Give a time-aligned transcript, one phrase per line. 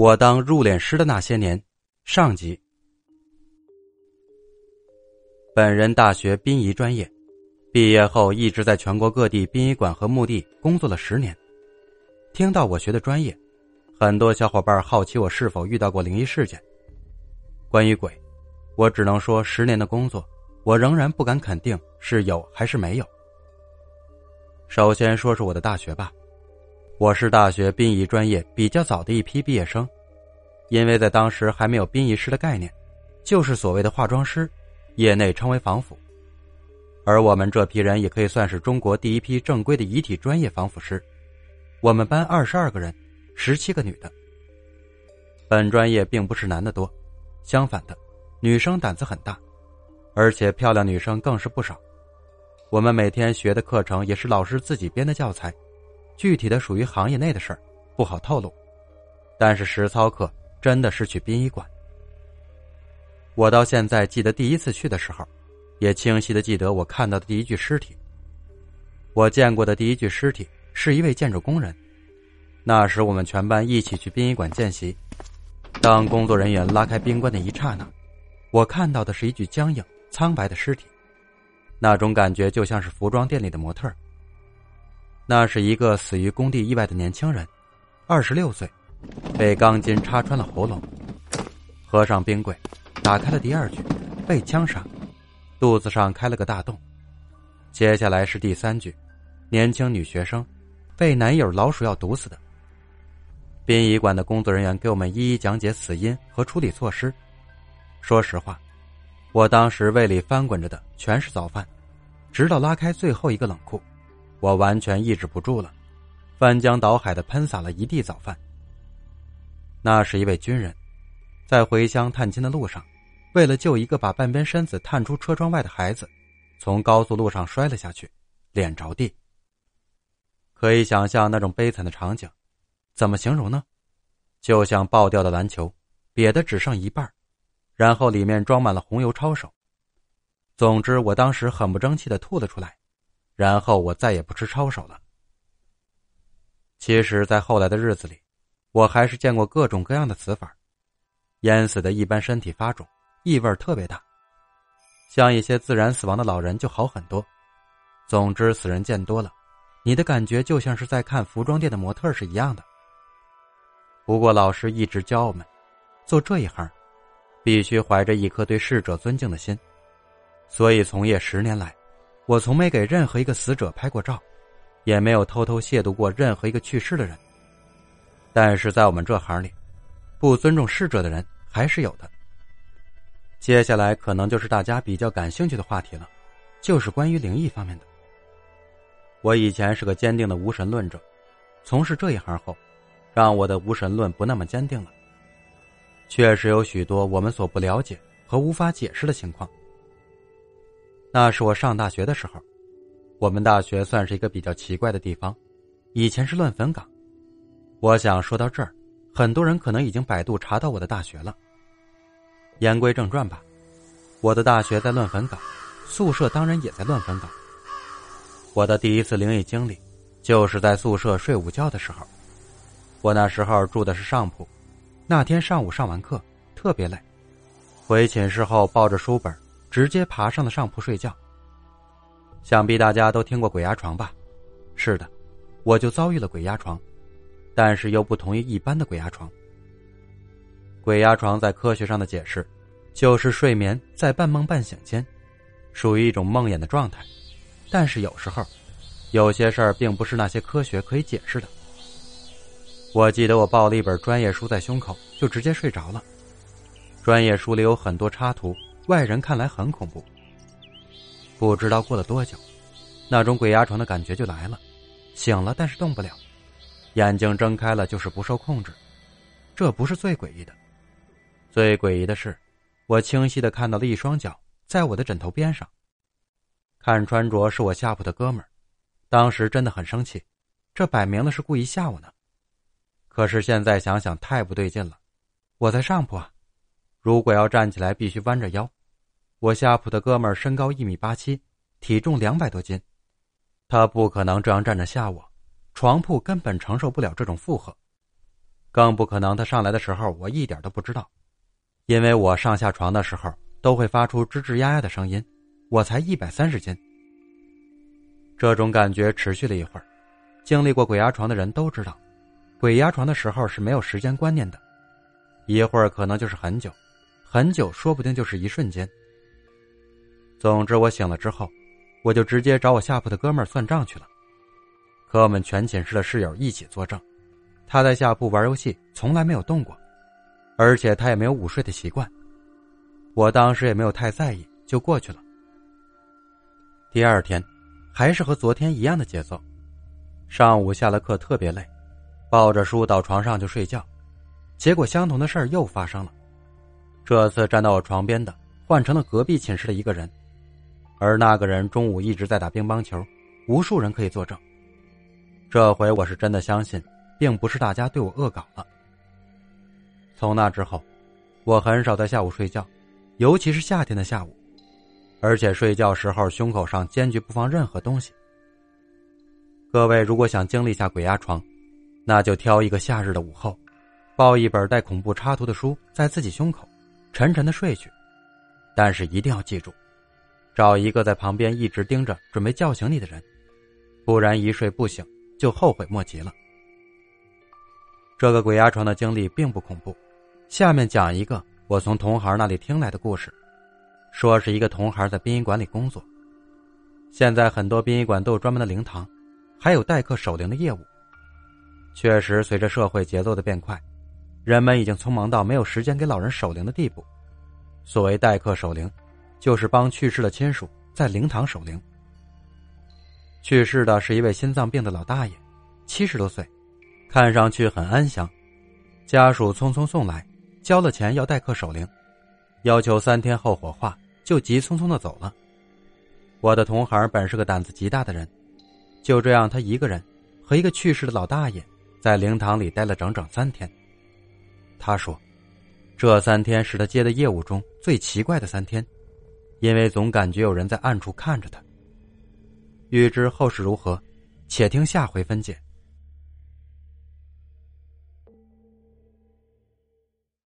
[0.00, 1.62] 我当入殓师的那些年，
[2.04, 2.58] 上集。
[5.54, 7.06] 本人大学殡仪专业，
[7.70, 11.36] 毕业后一直在全国各地殡仪馆和墓地工作了十年。
[12.32, 13.38] 听到我学的专业，
[14.00, 16.58] 很多小伙伴好奇我是否遇到过灵异事件。
[17.68, 18.10] 关于鬼，
[18.76, 20.26] 我只能说，十年的工作，
[20.64, 23.04] 我仍然不敢肯定是有还是没有。
[24.66, 26.10] 首先说说我的大学吧。
[27.00, 29.88] 我是大学殡仪专业比较早的一批毕业生，
[30.68, 32.70] 因为在当时还没有殡仪师的概念，
[33.24, 34.46] 就是所谓的化妆师，
[34.96, 35.98] 业内称为防腐。
[37.06, 41.02] 而我们这批人也可以算是中国第一批正规的遗体专业防腐师。
[41.80, 42.94] 我们班二十二个人，
[43.34, 44.12] 十七个女的。
[45.48, 46.92] 本专业并不是男的多，
[47.42, 47.96] 相反的，
[48.40, 49.38] 女生胆子很大，
[50.12, 51.80] 而且漂亮女生更是不少。
[52.68, 55.50] 我们每天学的课程也是老师自己编的教材。
[56.20, 57.58] 具体的属于行业内的事儿，
[57.96, 58.52] 不好透露。
[59.38, 61.66] 但是实操课真的是去殡仪馆。
[63.34, 65.26] 我到现在记得第一次去的时候，
[65.78, 67.96] 也清晰的记得我看到的第一具尸体。
[69.14, 71.74] 我见过的第一具尸体是一位建筑工人。
[72.64, 74.94] 那时我们全班一起去殡仪馆见习。
[75.80, 77.88] 当工作人员拉开冰棺的一刹那，
[78.50, 80.84] 我看到的是一具僵硬苍白的尸体，
[81.78, 83.96] 那种感觉就像是服装店里的模特儿。
[85.30, 87.46] 那是一个死于工地意外的年轻人，
[88.08, 88.68] 二十六岁，
[89.38, 90.82] 被钢筋插穿了喉咙。
[91.86, 92.52] 合上冰柜，
[93.00, 93.78] 打开了第二具，
[94.26, 94.84] 被枪杀，
[95.60, 96.76] 肚子上开了个大洞。
[97.70, 98.92] 接下来是第三具，
[99.50, 100.44] 年轻女学生，
[100.96, 102.36] 被男友老鼠药毒死的。
[103.64, 107.14] 殡仪馆的工作人员给我们一一讲解死因和处理措施。
[108.00, 108.58] 说实话，
[109.30, 111.64] 我当时胃里翻滚着的全是早饭，
[112.32, 113.80] 直到拉开最后一个冷库。
[114.40, 115.72] 我完全抑制不住了，
[116.38, 118.36] 翻江倒海的喷洒了一地早饭。
[119.82, 120.74] 那是一位军人，
[121.46, 122.84] 在回乡探亲的路上，
[123.34, 126.08] 为了救一个把半边身子探出车窗外的孩子，
[126.58, 128.10] 从高速路上摔了下去，
[128.52, 129.14] 脸着地。
[130.52, 132.28] 可以想象那种悲惨的场景，
[132.94, 133.62] 怎么形容呢？
[134.40, 135.72] 就像爆掉的篮球，
[136.14, 137.10] 瘪的只剩一半，
[137.74, 139.52] 然后里面装满了红油抄手。
[140.56, 142.76] 总之，我当时很不争气的吐了出来。
[143.40, 145.00] 然后我再也不吃抄手了。
[146.78, 148.20] 其实，在后来的日子里，
[148.70, 150.54] 我还是见过各种各样的死法。
[151.40, 152.86] 淹死的一般身体发肿，
[153.22, 153.96] 异味特别大；
[155.10, 157.24] 像一些自然死亡的老人就好很多。
[158.06, 159.32] 总之，死人见多了，
[159.86, 162.62] 你的感觉就像是在看服装店的模特是一样的。
[164.04, 165.46] 不过，老师一直教我们，
[166.04, 166.70] 做这一行，
[167.42, 169.58] 必须怀着一颗对逝者尊敬的心。
[170.46, 171.74] 所以，从业十年来。
[172.26, 174.20] 我从没给任何一个死者拍过照，
[174.84, 177.16] 也没有偷偷亵渎过任何一个去世的人。
[178.32, 179.52] 但是在我们这行里，
[180.18, 182.08] 不尊重逝者的人还是有的。
[183.40, 186.08] 接下来可能就是大家比较感兴趣的话题了，
[186.60, 187.84] 就是关于灵异方面的。
[189.22, 191.00] 我以前是个坚定的无神论者，
[191.64, 192.56] 从事这一行后，
[193.12, 194.90] 让我的无神论不那么坚定了。
[196.08, 199.48] 确实有许多我们所不了解和无法解释的情况。
[201.12, 202.40] 那是我上大学的时候，
[203.18, 205.34] 我们大学算是一个比较奇怪的地方，
[205.92, 206.88] 以前是乱坟岗。
[207.80, 208.72] 我想说到这儿，
[209.12, 211.34] 很多人可能已经百度查到我的大学了。
[212.60, 213.42] 言归正传吧，
[214.20, 215.38] 我的大学在乱坟岗，
[215.86, 217.28] 宿舍当然也在乱坟岗。
[218.54, 219.76] 我的第一次灵异经历，
[220.22, 222.06] 就是在宿舍睡午觉的时候。
[223.00, 224.46] 我那时候住的是上铺，
[225.06, 226.22] 那天上午上完课
[226.54, 226.96] 特别累，
[227.86, 229.34] 回寝室后抱着书本。
[229.70, 231.14] 直接爬上了上铺睡觉。
[232.42, 234.12] 想必大家都听过鬼压床吧？
[234.74, 235.08] 是的，
[235.62, 236.78] 我就遭遇了鬼压床，
[237.54, 239.30] 但是又不同于一般的鬼压床。
[240.80, 242.46] 鬼压床在科学上的解释，
[242.94, 245.06] 就是睡眠在半梦半醒间，
[245.72, 247.04] 属于一种梦魇的状态。
[247.70, 248.42] 但是有时候，
[249.10, 251.46] 有些事儿并不是那些科学可以解释的。
[252.94, 256.02] 我记得我抱了一本专业书在胸口，就直接睡着了。
[257.04, 258.56] 专业书里有很多插图。
[258.86, 260.04] 外人看来很恐怖。
[261.38, 262.36] 不知道过了多久，
[263.08, 264.60] 那种鬼压床的感觉就来了，
[265.14, 266.10] 醒了但是动不了，
[266.94, 268.72] 眼睛睁开了就是不受控制。
[269.54, 270.52] 这不是最诡异的，
[271.50, 272.36] 最诡异的是，
[272.86, 275.68] 我清晰的看到了一双脚在我的枕头边上。
[276.78, 278.48] 看穿着是我下铺的哥们儿，
[279.08, 280.22] 当时真的很生气，
[280.74, 282.10] 这摆明了是故意吓我呢。
[283.08, 284.98] 可是现在想想太不对劲了，
[285.58, 286.30] 我在上铺啊，
[287.00, 288.70] 如果要站起来必须弯着腰。
[289.38, 291.40] 我下铺的哥们儿身高一米八七，
[291.80, 292.78] 体重两百多斤，
[293.68, 295.24] 他不可能这样站着吓我，
[295.72, 297.74] 床铺根本承受不了这种负荷。
[298.70, 301.08] 更不可能他上来的时候我一点都不知道，
[301.86, 303.32] 因为我上下床的时候
[303.62, 305.24] 都会发出吱吱呀呀的声音。
[305.70, 306.76] 我才一百三十斤，
[308.36, 309.86] 这种感觉持续了一会儿。
[310.44, 311.96] 经历过鬼压床的人都知道，
[312.58, 314.60] 鬼压床的时候是没有时间观念的，
[315.46, 316.72] 一会儿可能就是很久，
[317.32, 318.88] 很久说不定就是一瞬间。
[320.36, 321.48] 总之，我醒了之后，
[322.02, 324.08] 我就直接找我下铺的哥们儿算账去了。
[325.06, 327.00] 和我们全寝室的室友一起作证，
[327.68, 329.78] 他在下铺玩游戏从来没有动过，
[330.56, 332.10] 而且他也没有午睡的习惯。
[333.14, 335.22] 我当时也没有太在意，就过去了。
[336.90, 337.40] 第二天，
[337.94, 339.40] 还是和昨天一样的节奏。
[340.26, 341.64] 上午下了课特别累，
[342.28, 343.86] 抱着书到床上就睡觉。
[344.58, 346.12] 结果相同的事儿又发生了。
[347.10, 348.32] 这次站到我床边的
[348.64, 350.08] 换成了隔壁寝室的一个人，
[351.00, 353.04] 而那个人中午一直在打乒乓球，
[353.48, 354.38] 无数人可以作证。
[355.50, 356.80] 这回我是真的相信，
[357.18, 358.64] 并不是大家对我恶搞了。
[360.14, 360.80] 从那之后，
[361.42, 362.64] 我很少在下午睡觉，
[363.16, 364.32] 尤其是夏天的下午。
[365.20, 368.12] 而且睡觉时候胸口上坚决不放任何东西。
[369.72, 371.42] 各位如果想经历一下鬼压床，
[372.04, 373.58] 那就挑一个夏日的午后，
[374.14, 376.68] 抱一本带恐怖插图的书在自己胸口，
[377.12, 377.90] 沉沉的睡去。
[378.74, 379.72] 但是一定要记住，
[380.54, 383.22] 找一个在旁边一直盯着准备叫醒你的人，
[384.04, 385.04] 不然一睡不醒
[385.38, 386.32] 就后悔莫及了。
[388.18, 389.96] 这个鬼压床的经历并不恐怖，
[390.48, 393.32] 下面讲一个我从同行那里听来的故事。
[394.12, 396.02] 说是一个同行在殡仪馆里工作。
[397.10, 399.08] 现在很多殡仪馆都有专门的灵堂，
[399.58, 400.78] 还有代客守灵的业务。
[401.94, 403.80] 确实，随着社会节奏的变快，
[404.44, 407.04] 人们已经匆忙到没有时间给老人守灵的地步。
[407.84, 408.90] 所谓代客守灵，
[409.38, 411.80] 就是帮去世的亲属在灵堂守灵。
[413.42, 415.32] 去世的是一位心脏病的老大爷，
[415.86, 416.46] 七十多岁，
[417.08, 418.28] 看上去很安详。
[419.06, 420.24] 家属匆匆送来，
[420.62, 421.86] 交了钱要代客守灵。
[422.62, 425.32] 要求三天后火化，就急匆匆的走了。
[426.40, 428.28] 我的同行本是个胆子极大的人，
[429.02, 430.02] 就这样，他一个人
[430.44, 431.64] 和一个去世的老大爷
[432.00, 433.70] 在灵堂里待了整整三天。
[434.80, 435.16] 他说，
[435.96, 438.84] 这三天是他接的业务中最奇怪的三天，
[439.60, 441.62] 因为总感觉有人在暗处看着他。
[442.88, 444.02] 欲知后事如何，
[444.48, 445.56] 且听下回分解。